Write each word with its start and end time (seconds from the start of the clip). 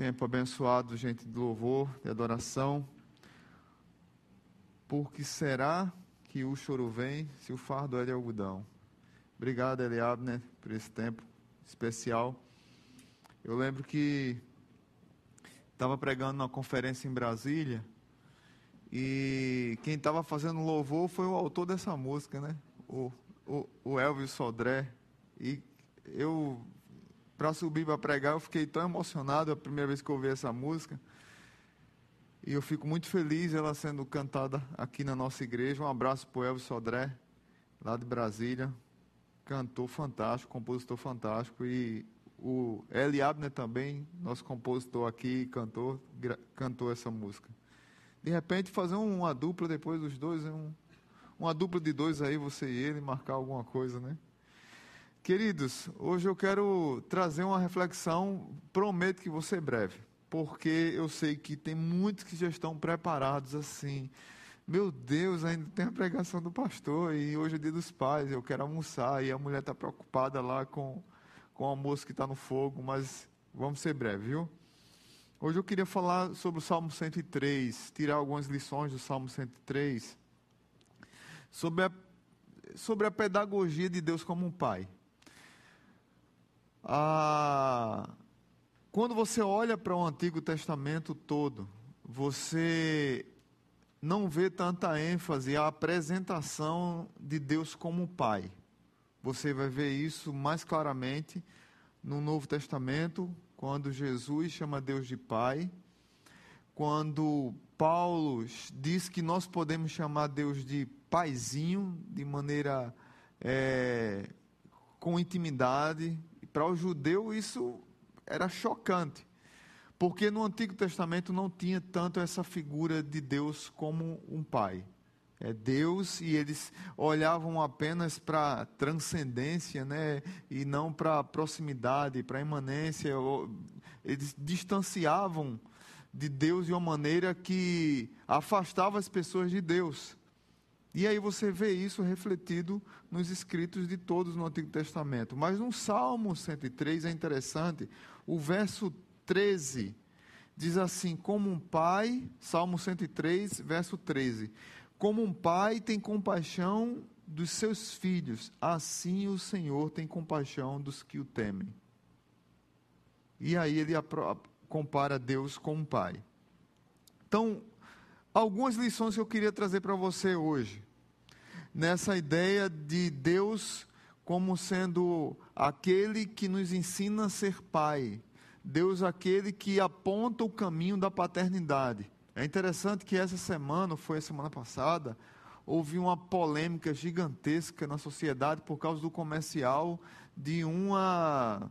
tempo 0.00 0.24
abençoado, 0.24 0.96
gente 0.96 1.28
de 1.28 1.38
louvor, 1.38 1.86
de 2.02 2.08
adoração. 2.08 2.88
Porque 4.88 5.22
será 5.22 5.92
que 6.24 6.42
o 6.42 6.56
choro 6.56 6.88
vem 6.88 7.28
se 7.38 7.52
o 7.52 7.58
fardo 7.58 7.98
é 7.98 8.06
de 8.06 8.10
algodão? 8.10 8.64
Obrigado, 9.36 9.82
Eliabner, 9.82 10.40
por 10.58 10.72
esse 10.72 10.90
tempo 10.90 11.22
especial. 11.66 12.34
Eu 13.44 13.54
lembro 13.54 13.84
que 13.84 14.38
estava 15.74 15.98
pregando 15.98 16.32
numa 16.32 16.48
conferência 16.48 17.06
em 17.06 17.12
Brasília 17.12 17.84
e 18.90 19.78
quem 19.82 19.96
estava 19.96 20.22
fazendo 20.22 20.60
louvor 20.60 21.10
foi 21.10 21.26
o 21.26 21.34
autor 21.34 21.66
dessa 21.66 21.94
música, 21.94 22.40
né? 22.40 22.56
O, 22.88 23.12
o, 23.46 23.68
o 23.84 24.00
Elvis 24.00 24.30
Sodré. 24.30 24.90
E 25.38 25.62
eu, 26.06 26.58
para 27.40 27.54
subir 27.54 27.86
para 27.86 27.96
pregar, 27.96 28.34
eu 28.34 28.38
fiquei 28.38 28.66
tão 28.66 28.82
emocionado 28.84 29.50
a 29.50 29.56
primeira 29.56 29.86
vez 29.86 30.02
que 30.02 30.10
eu 30.10 30.14
ouvi 30.14 30.28
essa 30.28 30.52
música. 30.52 31.00
E 32.46 32.52
eu 32.52 32.60
fico 32.60 32.86
muito 32.86 33.06
feliz 33.06 33.54
ela 33.54 33.72
sendo 33.72 34.04
cantada 34.04 34.62
aqui 34.76 35.02
na 35.02 35.16
nossa 35.16 35.42
igreja. 35.42 35.82
Um 35.82 35.86
abraço 35.86 36.26
para 36.26 36.40
o 36.40 36.44
Elvis 36.44 36.64
Sodré, 36.64 37.16
lá 37.82 37.96
de 37.96 38.04
Brasília. 38.04 38.70
Cantor 39.42 39.88
fantástico, 39.88 40.52
compositor 40.52 40.98
fantástico. 40.98 41.64
E 41.64 42.04
o 42.38 42.84
Eli 42.90 43.22
Abner 43.22 43.50
também, 43.50 44.06
nosso 44.20 44.44
compositor 44.44 45.08
aqui, 45.08 45.46
cantor, 45.46 45.98
cantou 46.54 46.92
essa 46.92 47.10
música. 47.10 47.48
De 48.22 48.30
repente, 48.30 48.70
fazer 48.70 48.96
uma 48.96 49.34
dupla 49.34 49.66
depois 49.66 49.98
dos 49.98 50.18
dois, 50.18 50.44
um, 50.44 50.70
uma 51.38 51.54
dupla 51.54 51.80
de 51.80 51.94
dois 51.94 52.20
aí, 52.20 52.36
você 52.36 52.68
e 52.68 52.76
ele, 52.76 53.00
marcar 53.00 53.32
alguma 53.32 53.64
coisa, 53.64 53.98
né? 53.98 54.14
Queridos, 55.22 55.90
hoje 55.98 56.26
eu 56.26 56.34
quero 56.34 57.04
trazer 57.06 57.44
uma 57.44 57.58
reflexão, 57.58 58.50
prometo 58.72 59.20
que 59.20 59.28
vou 59.28 59.42
ser 59.42 59.60
breve, 59.60 60.00
porque 60.30 60.94
eu 60.94 61.10
sei 61.10 61.36
que 61.36 61.58
tem 61.58 61.74
muitos 61.74 62.24
que 62.24 62.34
já 62.34 62.48
estão 62.48 62.74
preparados 62.74 63.54
assim. 63.54 64.08
Meu 64.66 64.90
Deus, 64.90 65.44
ainda 65.44 65.68
tem 65.74 65.84
a 65.84 65.92
pregação 65.92 66.40
do 66.40 66.50
pastor 66.50 67.14
e 67.14 67.36
hoje 67.36 67.56
é 67.56 67.58
dia 67.58 67.70
dos 67.70 67.90
pais, 67.90 68.32
eu 68.32 68.42
quero 68.42 68.62
almoçar 68.62 69.22
e 69.22 69.30
a 69.30 69.38
mulher 69.38 69.58
está 69.58 69.74
preocupada 69.74 70.40
lá 70.40 70.64
com, 70.64 71.02
com 71.52 71.64
o 71.64 71.66
almoço 71.66 72.06
que 72.06 72.12
está 72.12 72.26
no 72.26 72.34
fogo, 72.34 72.82
mas 72.82 73.28
vamos 73.52 73.78
ser 73.78 73.92
breve, 73.92 74.28
viu? 74.28 74.48
Hoje 75.38 75.58
eu 75.58 75.64
queria 75.64 75.86
falar 75.86 76.34
sobre 76.34 76.60
o 76.60 76.62
Salmo 76.62 76.90
103, 76.90 77.92
tirar 77.94 78.14
algumas 78.14 78.46
lições 78.46 78.90
do 78.90 78.98
Salmo 78.98 79.28
103, 79.28 80.16
sobre 81.50 81.84
a, 81.84 81.92
sobre 82.74 83.06
a 83.06 83.10
pedagogia 83.10 83.90
de 83.90 84.00
Deus 84.00 84.24
como 84.24 84.46
um 84.46 84.50
pai. 84.50 84.88
Ah, 86.82 88.08
quando 88.90 89.14
você 89.14 89.40
olha 89.40 89.76
para 89.76 89.94
o 89.94 90.06
Antigo 90.06 90.40
Testamento 90.40 91.14
todo, 91.14 91.68
você 92.04 93.24
não 94.00 94.28
vê 94.28 94.48
tanta 94.48 95.00
ênfase 95.00 95.56
à 95.56 95.66
apresentação 95.66 97.08
de 97.20 97.38
Deus 97.38 97.74
como 97.74 98.08
pai. 98.08 98.50
Você 99.22 99.52
vai 99.52 99.68
ver 99.68 99.92
isso 99.92 100.32
mais 100.32 100.64
claramente 100.64 101.44
no 102.02 102.20
Novo 102.20 102.48
Testamento, 102.48 103.34
quando 103.56 103.92
Jesus 103.92 104.50
chama 104.52 104.80
Deus 104.80 105.06
de 105.06 105.18
Pai, 105.18 105.70
quando 106.74 107.54
Paulo 107.76 108.46
diz 108.72 109.10
que 109.10 109.20
nós 109.20 109.46
podemos 109.46 109.90
chamar 109.90 110.28
Deus 110.28 110.64
de 110.64 110.86
Paizinho, 111.10 112.02
de 112.08 112.24
maneira 112.24 112.94
é, 113.38 114.30
com 114.98 115.20
intimidade. 115.20 116.18
Para 116.52 116.66
o 116.66 116.76
judeu 116.76 117.32
isso 117.32 117.80
era 118.26 118.48
chocante, 118.48 119.26
porque 119.98 120.30
no 120.30 120.44
Antigo 120.44 120.74
Testamento 120.74 121.32
não 121.32 121.50
tinha 121.50 121.80
tanto 121.80 122.20
essa 122.20 122.44
figura 122.44 123.02
de 123.02 123.20
Deus 123.20 123.68
como 123.70 124.20
um 124.28 124.42
pai 124.42 124.84
é 125.40 125.54
Deus 125.54 126.20
e 126.20 126.36
eles 126.36 126.70
olhavam 126.98 127.62
apenas 127.62 128.18
para 128.18 128.66
transcendência, 128.76 129.86
né, 129.86 130.22
e 130.50 130.66
não 130.66 130.92
para 130.92 131.24
proximidade, 131.24 132.22
para 132.22 132.42
imanência. 132.42 133.14
Eles 134.04 134.34
distanciavam 134.36 135.58
de 136.12 136.28
Deus 136.28 136.66
de 136.66 136.72
uma 136.72 136.80
maneira 136.80 137.34
que 137.34 138.10
afastava 138.28 138.98
as 138.98 139.08
pessoas 139.08 139.50
de 139.50 139.62
Deus. 139.62 140.14
E 140.92 141.06
aí 141.06 141.18
você 141.18 141.52
vê 141.52 141.72
isso 141.72 142.02
refletido 142.02 142.82
nos 143.10 143.30
escritos 143.30 143.86
de 143.86 143.96
todos 143.96 144.34
no 144.34 144.46
Antigo 144.46 144.70
Testamento. 144.70 145.36
Mas 145.36 145.58
no 145.58 145.72
Salmo 145.72 146.34
103 146.34 147.04
é 147.04 147.10
interessante, 147.10 147.88
o 148.26 148.38
verso 148.38 148.92
13 149.24 149.94
diz 150.56 150.76
assim: 150.76 151.14
Como 151.16 151.50
um 151.50 151.60
pai, 151.60 152.28
Salmo 152.40 152.78
103, 152.78 153.60
verso 153.60 153.96
13 153.96 154.50
como 155.00 155.22
um 155.22 155.32
pai 155.32 155.80
tem 155.80 155.98
compaixão 155.98 157.02
dos 157.26 157.48
seus 157.48 157.94
filhos, 157.94 158.52
assim 158.60 159.28
o 159.28 159.38
Senhor 159.38 159.88
tem 159.90 160.06
compaixão 160.06 160.78
dos 160.78 161.02
que 161.02 161.18
o 161.18 161.24
temem. 161.24 161.74
E 163.40 163.56
aí 163.56 163.78
ele 163.78 163.94
compara 164.68 165.18
Deus 165.18 165.56
com 165.56 165.76
um 165.76 165.84
pai. 165.86 166.22
Então, 167.26 167.62
algumas 168.32 168.76
lições 168.76 169.14
que 169.14 169.20
eu 169.20 169.26
queria 169.26 169.52
trazer 169.52 169.80
para 169.80 169.94
você 169.94 170.34
hoje. 170.34 170.82
Nessa 171.74 172.16
ideia 172.16 172.68
de 172.68 173.10
Deus 173.10 173.86
como 174.24 174.56
sendo 174.56 175.36
aquele 175.56 176.24
que 176.24 176.48
nos 176.48 176.72
ensina 176.72 177.24
a 177.24 177.28
ser 177.28 177.60
pai. 177.60 178.22
Deus 178.62 179.02
aquele 179.02 179.50
que 179.50 179.80
aponta 179.80 180.44
o 180.44 180.50
caminho 180.50 180.96
da 180.96 181.10
paternidade. 181.10 182.08
É 182.34 182.44
interessante 182.44 183.04
que 183.04 183.16
essa 183.16 183.36
semana, 183.36 183.96
foi 183.96 184.18
a 184.18 184.20
semana 184.20 184.48
passada, 184.48 185.18
houve 185.66 185.98
uma 185.98 186.16
polêmica 186.16 186.94
gigantesca 186.94 187.86
na 187.86 187.98
sociedade 187.98 188.60
por 188.60 188.76
causa 188.76 189.00
do 189.00 189.10
comercial 189.10 190.00
de 190.36 190.64
uma 190.64 191.68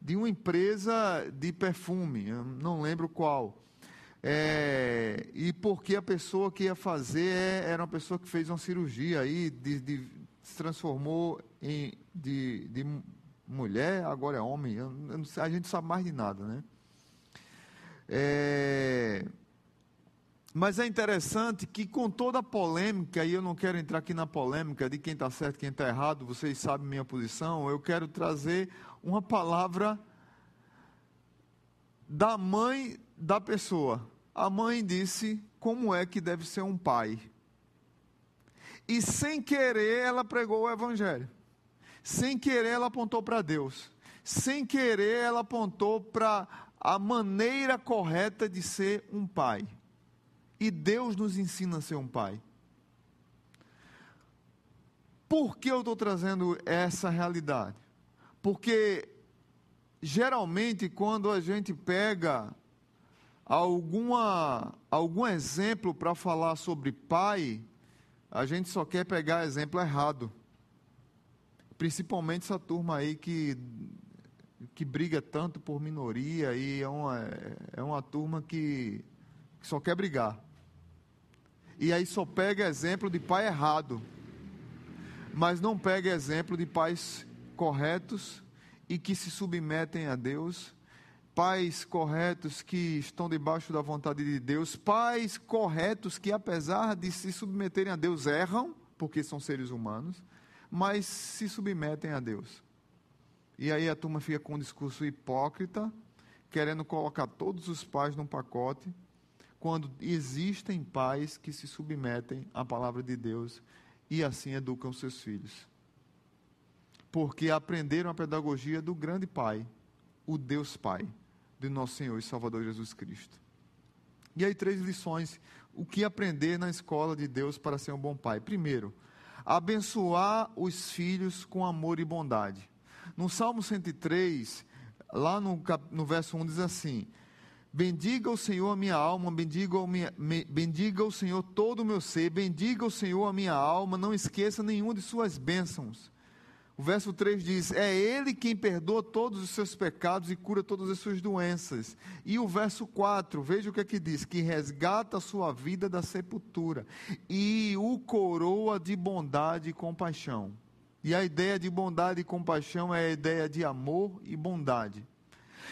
de 0.00 0.14
uma 0.14 0.28
empresa 0.28 1.28
de 1.32 1.50
perfume, 1.50 2.30
não 2.60 2.82
lembro 2.82 3.08
qual. 3.08 3.63
É, 4.26 5.28
e 5.34 5.52
porque 5.52 5.94
a 5.94 6.00
pessoa 6.00 6.50
que 6.50 6.64
ia 6.64 6.74
fazer 6.74 7.26
é, 7.26 7.64
era 7.68 7.82
uma 7.82 7.88
pessoa 7.88 8.18
que 8.18 8.26
fez 8.26 8.48
uma 8.48 8.56
cirurgia 8.56 9.20
aí, 9.20 9.50
de, 9.50 9.78
de, 9.78 10.08
se 10.42 10.56
transformou 10.56 11.38
em, 11.60 11.92
de, 12.14 12.66
de 12.68 12.86
mulher, 13.46 14.02
agora 14.06 14.38
é 14.38 14.40
homem. 14.40 14.76
Eu, 14.76 14.96
eu 15.10 15.42
a 15.42 15.50
gente 15.50 15.68
sabe 15.68 15.86
mais 15.86 16.02
de 16.02 16.10
nada, 16.10 16.42
né? 16.42 16.64
É, 18.08 19.26
mas 20.54 20.78
é 20.78 20.86
interessante 20.86 21.66
que, 21.66 21.86
com 21.86 22.08
toda 22.08 22.38
a 22.38 22.42
polêmica, 22.42 23.26
e 23.26 23.34
eu 23.34 23.42
não 23.42 23.54
quero 23.54 23.76
entrar 23.76 23.98
aqui 23.98 24.14
na 24.14 24.26
polêmica 24.26 24.88
de 24.88 24.96
quem 24.96 25.12
está 25.12 25.28
certo 25.28 25.58
quem 25.58 25.68
está 25.68 25.86
errado, 25.86 26.24
vocês 26.24 26.56
sabem 26.56 26.86
minha 26.86 27.04
posição, 27.04 27.68
eu 27.68 27.78
quero 27.78 28.08
trazer 28.08 28.70
uma 29.02 29.20
palavra 29.20 29.98
da 32.08 32.38
mãe 32.38 32.96
da 33.18 33.38
pessoa. 33.38 34.13
A 34.34 34.50
mãe 34.50 34.84
disse 34.84 35.40
como 35.60 35.94
é 35.94 36.04
que 36.04 36.20
deve 36.20 36.46
ser 36.46 36.62
um 36.62 36.76
pai. 36.76 37.18
E 38.86 39.00
sem 39.00 39.40
querer, 39.40 40.00
ela 40.00 40.24
pregou 40.24 40.62
o 40.62 40.70
evangelho. 40.70 41.28
Sem 42.02 42.38
querer, 42.38 42.68
ela 42.68 42.86
apontou 42.86 43.22
para 43.22 43.40
Deus. 43.40 43.90
Sem 44.22 44.66
querer, 44.66 45.22
ela 45.22 45.40
apontou 45.40 46.00
para 46.00 46.48
a 46.80 46.98
maneira 46.98 47.78
correta 47.78 48.48
de 48.48 48.60
ser 48.60 49.08
um 49.12 49.26
pai. 49.26 49.66
E 50.60 50.70
Deus 50.70 51.16
nos 51.16 51.38
ensina 51.38 51.78
a 51.78 51.80
ser 51.80 51.94
um 51.94 52.08
pai. 52.08 52.40
Por 55.28 55.56
que 55.56 55.70
eu 55.70 55.78
estou 55.78 55.96
trazendo 55.96 56.58
essa 56.66 57.08
realidade? 57.08 57.76
Porque 58.42 59.08
geralmente 60.02 60.88
quando 60.90 61.30
a 61.30 61.40
gente 61.40 61.72
pega 61.72 62.54
alguma, 63.44 64.74
algum 64.90 65.26
exemplo 65.26 65.94
para 65.94 66.14
falar 66.14 66.56
sobre 66.56 66.92
pai, 66.92 67.62
a 68.30 68.46
gente 68.46 68.68
só 68.68 68.84
quer 68.84 69.04
pegar 69.04 69.44
exemplo 69.44 69.80
errado. 69.80 70.32
Principalmente 71.76 72.44
essa 72.44 72.58
turma 72.58 72.96
aí 72.96 73.14
que, 73.14 73.56
que 74.74 74.84
briga 74.84 75.20
tanto 75.20 75.60
por 75.60 75.80
minoria 75.80 76.54
e 76.54 76.82
é 76.82 76.88
uma, 76.88 77.20
é 77.72 77.82
uma 77.82 78.00
turma 78.00 78.40
que, 78.40 79.04
que 79.60 79.66
só 79.66 79.78
quer 79.78 79.94
brigar. 79.94 80.42
E 81.78 81.92
aí 81.92 82.06
só 82.06 82.24
pega 82.24 82.68
exemplo 82.68 83.10
de 83.10 83.18
pai 83.18 83.46
errado, 83.46 84.00
mas 85.32 85.60
não 85.60 85.76
pega 85.76 86.10
exemplo 86.10 86.56
de 86.56 86.64
pais 86.64 87.26
corretos 87.56 88.42
e 88.88 88.98
que 88.98 89.14
se 89.14 89.30
submetem 89.30 90.06
a 90.06 90.14
Deus, 90.14 90.73
pais 91.34 91.84
corretos 91.84 92.62
que 92.62 92.98
estão 92.98 93.28
debaixo 93.28 93.72
da 93.72 93.82
vontade 93.82 94.24
de 94.24 94.38
Deus, 94.38 94.76
pais 94.76 95.36
corretos 95.36 96.16
que, 96.16 96.30
apesar 96.30 96.94
de 96.94 97.10
se 97.10 97.32
submeterem 97.32 97.92
a 97.92 97.96
Deus, 97.96 98.26
erram, 98.26 98.74
porque 98.96 99.22
são 99.22 99.40
seres 99.40 99.70
humanos, 99.70 100.22
mas 100.70 101.04
se 101.06 101.48
submetem 101.48 102.12
a 102.12 102.20
Deus. 102.20 102.62
E 103.58 103.72
aí 103.72 103.88
a 103.88 103.96
turma 103.96 104.20
fica 104.20 104.38
com 104.38 104.54
um 104.54 104.58
discurso 104.58 105.04
hipócrita, 105.04 105.92
querendo 106.50 106.84
colocar 106.84 107.26
todos 107.26 107.68
os 107.68 107.82
pais 107.82 108.14
num 108.14 108.26
pacote, 108.26 108.94
quando 109.58 109.90
existem 110.00 110.84
pais 110.84 111.36
que 111.36 111.52
se 111.52 111.66
submetem 111.66 112.46
à 112.54 112.64
palavra 112.64 113.02
de 113.02 113.16
Deus 113.16 113.62
e 114.10 114.22
assim 114.22 114.52
educam 114.52 114.92
seus 114.92 115.20
filhos. 115.20 115.66
Porque 117.10 117.50
aprenderam 117.50 118.10
a 118.10 118.14
pedagogia 118.14 118.82
do 118.82 118.94
grande 118.94 119.26
Pai, 119.26 119.66
o 120.26 120.36
Deus 120.36 120.76
Pai, 120.76 121.08
de 121.68 121.74
nosso 121.74 121.96
Senhor 121.96 122.18
e 122.18 122.22
Salvador 122.22 122.62
Jesus 122.62 122.92
Cristo. 122.92 123.40
E 124.36 124.44
aí, 124.44 124.54
três 124.54 124.80
lições. 124.80 125.40
O 125.72 125.84
que 125.84 126.04
aprender 126.04 126.58
na 126.58 126.70
escola 126.70 127.16
de 127.16 127.26
Deus 127.26 127.58
para 127.58 127.78
ser 127.78 127.92
um 127.92 127.98
bom 127.98 128.16
pai? 128.16 128.40
Primeiro, 128.40 128.94
abençoar 129.44 130.50
os 130.56 130.90
filhos 130.90 131.44
com 131.44 131.64
amor 131.64 131.98
e 131.98 132.04
bondade. 132.04 132.68
No 133.16 133.28
Salmo 133.28 133.62
103, 133.62 134.64
lá 135.12 135.40
no, 135.40 135.62
no 135.90 136.06
verso 136.06 136.36
1 136.36 136.46
diz 136.46 136.58
assim: 136.58 137.08
Bendiga 137.72 138.30
o 138.30 138.36
Senhor 138.36 138.70
a 138.70 138.76
minha 138.76 138.94
alma, 138.94 139.30
bendiga 139.32 139.78
o, 139.78 139.86
minha, 139.86 140.12
bendiga 140.48 141.02
o 141.02 141.10
Senhor 141.10 141.42
todo 141.42 141.80
o 141.80 141.84
meu 141.84 142.00
ser, 142.00 142.30
bendiga 142.30 142.84
o 142.84 142.90
Senhor 142.90 143.26
a 143.26 143.32
minha 143.32 143.52
alma, 143.52 143.98
não 143.98 144.14
esqueça 144.14 144.62
nenhuma 144.62 144.94
de 144.94 145.02
suas 145.02 145.38
bênçãos. 145.38 146.10
O 146.76 146.82
verso 146.82 147.12
3 147.12 147.42
diz: 147.42 147.72
É 147.72 147.94
Ele 147.94 148.34
quem 148.34 148.56
perdoa 148.56 149.02
todos 149.02 149.40
os 149.42 149.50
seus 149.50 149.74
pecados 149.76 150.30
e 150.30 150.36
cura 150.36 150.62
todas 150.62 150.90
as 150.90 150.98
suas 150.98 151.20
doenças. 151.20 151.96
E 152.24 152.38
o 152.38 152.48
verso 152.48 152.86
4, 152.86 153.42
veja 153.42 153.70
o 153.70 153.72
que 153.72 153.80
é 153.80 153.98
diz: 154.00 154.24
Que 154.24 154.40
resgata 154.40 155.18
a 155.18 155.20
sua 155.20 155.52
vida 155.52 155.88
da 155.88 156.02
sepultura 156.02 156.84
e 157.28 157.76
o 157.78 157.98
coroa 158.00 158.80
de 158.80 158.96
bondade 158.96 159.70
e 159.70 159.72
compaixão. 159.72 160.52
E 161.02 161.14
a 161.14 161.22
ideia 161.22 161.58
de 161.58 161.70
bondade 161.70 162.22
e 162.22 162.24
compaixão 162.24 162.92
é 162.92 163.06
a 163.06 163.12
ideia 163.12 163.48
de 163.48 163.64
amor 163.64 164.20
e 164.24 164.36
bondade. 164.36 165.06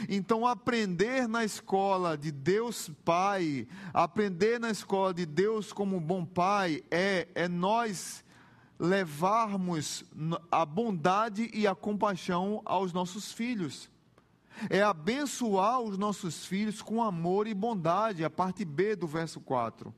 Então, 0.09 0.47
aprender 0.47 1.27
na 1.29 1.45
escola 1.45 2.17
de 2.17 2.31
Deus 2.31 2.91
Pai, 3.05 3.67
aprender 3.93 4.61
na 4.61 4.71
escola 4.71 5.13
de 5.13 5.27
Deus 5.27 5.73
como 5.73 6.01
bom 6.01 6.25
Pai, 6.25 6.83
é, 6.91 7.29
é 7.35 7.49
nós 7.49 8.25
levarmos 8.83 10.05
a 10.51 10.67
bondade 10.67 11.49
e 11.55 11.69
a 11.69 11.75
compaixão 11.75 12.61
aos 12.65 12.93
nossos 12.93 13.33
filhos. 13.33 13.89
É 14.69 14.83
abençoar 14.83 15.81
os 15.81 15.97
nossos 15.97 16.45
filhos 16.45 16.83
com 16.83 17.01
amor 17.01 17.47
e 17.47 17.55
bondade, 17.55 18.25
a 18.25 18.29
parte 18.29 18.65
B 18.65 18.97
do 18.97 19.07
verso 19.07 19.41
4. 19.41 19.95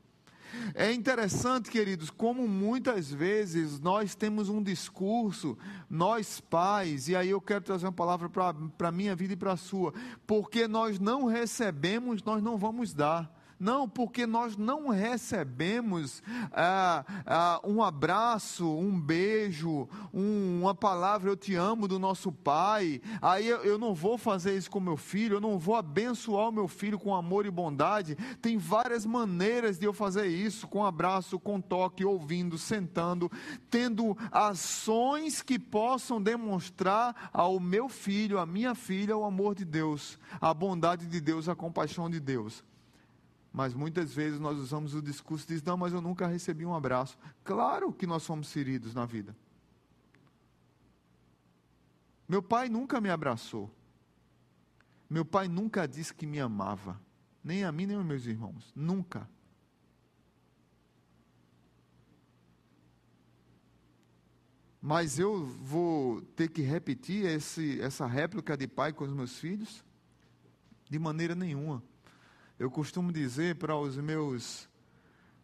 É 0.75 0.92
interessante, 0.92 1.70
queridos, 1.70 2.10
como 2.10 2.46
muitas 2.46 3.10
vezes 3.10 3.81
nós 3.81 4.14
temos 4.14 4.50
um 4.50 4.62
discurso, 4.62 5.56
nós 5.88 6.38
pais, 6.38 7.08
e 7.08 7.16
aí 7.16 7.31
eu 7.31 7.40
quero 7.40 7.64
trazer 7.64 7.86
uma 7.86 7.92
palavra 7.92 8.28
para 8.28 8.54
a 8.88 8.92
minha 8.92 9.16
vida 9.16 9.32
e 9.32 9.36
para 9.36 9.52
a 9.52 9.56
sua, 9.56 9.94
porque 10.26 10.69
nós 10.69 11.00
não 11.00 11.25
recebemos, 11.25 12.22
nós 12.22 12.42
não 12.42 12.58
vamos 12.58 12.92
dar. 12.92 13.32
Não, 13.64 13.88
porque 13.88 14.26
nós 14.26 14.58
não 14.58 14.88
recebemos 14.88 16.22
ah, 16.52 17.02
ah, 17.25 17.61
um 17.64 17.82
abraço, 17.82 18.70
um 18.70 19.00
beijo, 19.00 19.88
um, 20.12 20.61
uma 20.61 20.75
palavra 20.75 21.31
eu 21.31 21.37
te 21.37 21.55
amo 21.55 21.88
do 21.88 21.99
nosso 21.99 22.31
pai. 22.31 23.00
Aí 23.22 23.49
eu, 23.49 23.64
eu 23.64 23.78
não 23.78 23.94
vou 23.94 24.19
fazer 24.19 24.55
isso 24.55 24.70
com 24.70 24.81
meu 24.81 24.99
filho, 24.99 25.37
eu 25.37 25.40
não 25.40 25.58
vou 25.58 25.76
abençoar 25.76 26.50
o 26.50 26.52
meu 26.52 26.69
filho 26.69 26.99
com 26.99 27.14
amor 27.14 27.46
e 27.46 27.50
bondade. 27.50 28.16
Tem 28.43 28.58
várias 28.58 29.06
maneiras 29.06 29.78
de 29.78 29.87
eu 29.87 29.94
fazer 29.94 30.26
isso: 30.26 30.69
com 30.69 30.84
abraço, 30.84 31.40
com 31.40 31.58
toque, 31.58 32.05
ouvindo, 32.05 32.58
sentando, 32.58 33.32
tendo 33.70 34.14
ações 34.31 35.40
que 35.40 35.58
possam 35.58 36.20
demonstrar 36.20 37.31
ao 37.32 37.58
meu 37.58 37.88
filho, 37.88 38.38
à 38.38 38.44
minha 38.44 38.75
filha, 38.75 39.17
o 39.17 39.25
amor 39.25 39.55
de 39.55 39.64
Deus, 39.64 40.19
a 40.38 40.52
bondade 40.52 41.06
de 41.06 41.19
Deus, 41.19 41.49
a 41.49 41.55
compaixão 41.55 42.10
de 42.10 42.20
Deus. 42.20 42.62
Mas 43.54 43.72
muitas 43.72 44.12
vezes 44.12 44.40
nós 44.40 44.58
usamos 44.58 44.96
o 44.96 45.00
discurso 45.00 45.44
e 45.44 45.54
diz: 45.54 45.62
"Não, 45.62 45.76
mas 45.76 45.92
eu 45.92 46.00
nunca 46.00 46.26
recebi 46.26 46.66
um 46.66 46.74
abraço". 46.74 47.16
Claro 47.44 47.92
que 47.92 48.04
nós 48.04 48.24
somos 48.24 48.52
feridos 48.52 48.92
na 48.92 49.06
vida. 49.06 49.36
Meu 52.28 52.42
pai 52.42 52.68
nunca 52.68 53.00
me 53.00 53.08
abraçou. 53.08 53.70
Meu 55.08 55.24
pai 55.24 55.46
nunca 55.46 55.86
disse 55.86 56.12
que 56.12 56.26
me 56.26 56.40
amava, 56.40 57.00
nem 57.44 57.62
a 57.62 57.70
mim 57.70 57.86
nem 57.86 57.96
aos 57.96 58.04
meus 58.04 58.26
irmãos, 58.26 58.72
nunca. 58.74 59.30
Mas 64.82 65.16
eu 65.16 65.46
vou 65.46 66.22
ter 66.34 66.48
que 66.48 66.60
repetir 66.60 67.24
esse, 67.24 67.80
essa 67.80 68.04
réplica 68.04 68.56
de 68.56 68.66
pai 68.66 68.92
com 68.92 69.04
os 69.04 69.12
meus 69.12 69.38
filhos? 69.38 69.84
De 70.90 70.98
maneira 70.98 71.36
nenhuma. 71.36 71.80
Eu 72.58 72.70
costumo 72.70 73.12
dizer 73.12 73.56
para 73.56 73.76
os 73.76 73.96
meus 73.96 74.68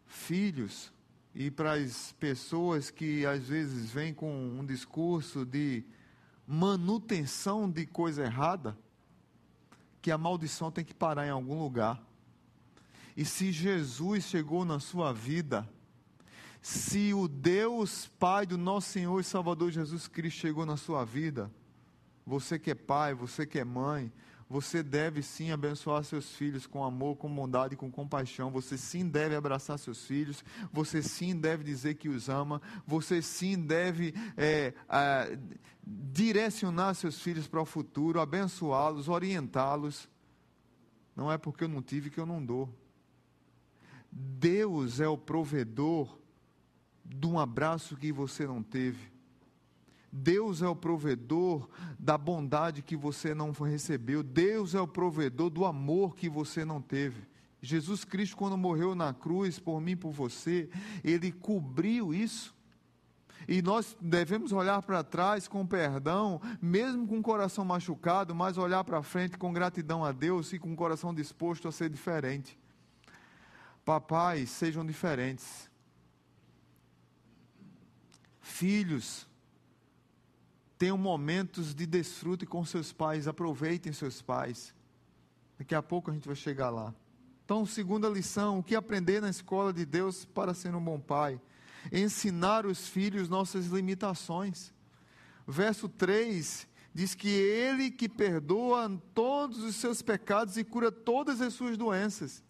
filhos 0.05 0.93
e 1.35 1.51
para 1.51 1.73
as 1.73 2.13
pessoas 2.13 2.89
que 2.89 3.25
às 3.25 3.47
vezes 3.47 3.91
vêm 3.91 4.13
com 4.13 4.33
um 4.33 4.65
discurso 4.65 5.45
de 5.45 5.83
manutenção 6.47 7.69
de 7.69 7.85
coisa 7.85 8.23
errada, 8.23 8.77
que 10.01 10.09
a 10.09 10.17
maldição 10.17 10.71
tem 10.71 10.85
que 10.85 10.93
parar 10.93 11.27
em 11.27 11.29
algum 11.29 11.59
lugar. 11.59 12.01
E 13.15 13.25
se 13.25 13.51
Jesus 13.51 14.23
chegou 14.23 14.63
na 14.63 14.79
sua 14.79 15.11
vida, 15.11 15.69
se 16.61 17.13
o 17.13 17.27
Deus 17.27 18.07
Pai 18.19 18.45
do 18.45 18.57
nosso 18.57 18.89
Senhor 18.89 19.19
e 19.19 19.23
Salvador 19.23 19.69
Jesus 19.69 20.07
Cristo 20.07 20.39
chegou 20.39 20.65
na 20.65 20.77
sua 20.77 21.03
vida, 21.03 21.51
você 22.25 22.57
que 22.57 22.71
é 22.71 22.75
pai, 22.75 23.13
você 23.13 23.45
que 23.45 23.59
é 23.59 23.65
mãe, 23.65 24.11
você 24.51 24.83
deve 24.83 25.23
sim 25.23 25.49
abençoar 25.49 26.03
seus 26.03 26.35
filhos 26.35 26.67
com 26.67 26.83
amor, 26.83 27.15
com 27.15 27.33
bondade, 27.33 27.77
com 27.77 27.89
compaixão. 27.89 28.51
Você 28.51 28.77
sim 28.77 29.07
deve 29.07 29.33
abraçar 29.33 29.79
seus 29.79 30.05
filhos. 30.05 30.43
Você 30.73 31.01
sim 31.01 31.39
deve 31.39 31.63
dizer 31.63 31.95
que 31.95 32.09
os 32.09 32.27
ama. 32.27 32.61
Você 32.85 33.21
sim 33.21 33.57
deve 33.57 34.13
é, 34.35 34.73
direcionar 35.81 36.95
seus 36.95 37.21
filhos 37.21 37.47
para 37.47 37.61
o 37.61 37.65
futuro, 37.65 38.19
abençoá-los, 38.19 39.07
orientá-los. 39.07 40.09
Não 41.15 41.31
é 41.31 41.37
porque 41.37 41.63
eu 41.63 41.69
não 41.69 41.81
tive 41.81 42.09
que 42.09 42.19
eu 42.19 42.25
não 42.25 42.45
dou. 42.45 42.69
Deus 44.11 44.99
é 44.99 45.07
o 45.07 45.17
provedor 45.17 46.19
de 47.05 47.25
um 47.25 47.39
abraço 47.39 47.95
que 47.95 48.11
você 48.11 48.45
não 48.45 48.61
teve. 48.61 49.10
Deus 50.11 50.61
é 50.61 50.67
o 50.67 50.75
provedor 50.75 51.69
da 51.97 52.17
bondade 52.17 52.81
que 52.81 52.97
você 52.97 53.33
não 53.33 53.51
recebeu. 53.51 54.21
Deus 54.21 54.75
é 54.75 54.81
o 54.81 54.87
provedor 54.87 55.49
do 55.49 55.63
amor 55.63 56.15
que 56.15 56.27
você 56.27 56.65
não 56.65 56.81
teve. 56.81 57.29
Jesus 57.61 58.03
Cristo, 58.03 58.35
quando 58.35 58.57
morreu 58.57 58.95
na 58.95 59.13
cruz 59.13 59.59
por 59.59 59.79
mim, 59.79 59.95
por 59.95 60.11
você, 60.11 60.69
ele 61.03 61.31
cobriu 61.31 62.13
isso. 62.13 62.53
E 63.47 63.61
nós 63.61 63.95
devemos 64.01 64.51
olhar 64.51 64.81
para 64.81 65.03
trás 65.03 65.47
com 65.47 65.65
perdão, 65.65 66.41
mesmo 66.61 67.07
com 67.07 67.19
o 67.19 67.23
coração 67.23 67.63
machucado, 67.63 68.35
mas 68.35 68.57
olhar 68.57 68.83
para 68.83 69.01
frente 69.01 69.37
com 69.37 69.53
gratidão 69.53 70.03
a 70.03 70.11
Deus 70.11 70.51
e 70.53 70.59
com 70.59 70.73
o 70.73 70.75
coração 70.75 71.13
disposto 71.13 71.67
a 71.67 71.71
ser 71.71 71.89
diferente. 71.89 72.59
Papais, 73.85 74.49
sejam 74.49 74.85
diferentes. 74.85 75.69
Filhos, 78.39 79.27
Tenham 80.81 80.97
momentos 80.97 81.75
de 81.75 81.85
desfrute 81.85 82.43
com 82.43 82.65
seus 82.65 82.91
pais, 82.91 83.27
aproveitem 83.27 83.93
seus 83.93 84.19
pais. 84.19 84.73
Daqui 85.55 85.75
a 85.75 85.83
pouco 85.83 86.09
a 86.09 86.13
gente 86.15 86.25
vai 86.25 86.35
chegar 86.35 86.71
lá. 86.71 86.91
Então, 87.45 87.67
segunda 87.67 88.09
lição: 88.09 88.57
o 88.57 88.63
que 88.63 88.73
aprender 88.73 89.21
na 89.21 89.29
escola 89.29 89.71
de 89.71 89.85
Deus 89.85 90.25
para 90.25 90.55
ser 90.55 90.73
um 90.73 90.83
bom 90.83 90.99
pai? 90.99 91.39
Ensinar 91.91 92.65
os 92.65 92.87
filhos 92.87 93.29
nossas 93.29 93.67
limitações. 93.67 94.73
Verso 95.47 95.87
3 95.87 96.67
diz 96.91 97.13
que 97.13 97.29
Ele 97.29 97.91
que 97.91 98.09
perdoa 98.09 98.89
todos 99.13 99.59
os 99.59 99.75
seus 99.75 100.01
pecados 100.01 100.57
e 100.57 100.63
cura 100.63 100.91
todas 100.91 101.41
as 101.41 101.53
suas 101.53 101.77
doenças. 101.77 102.43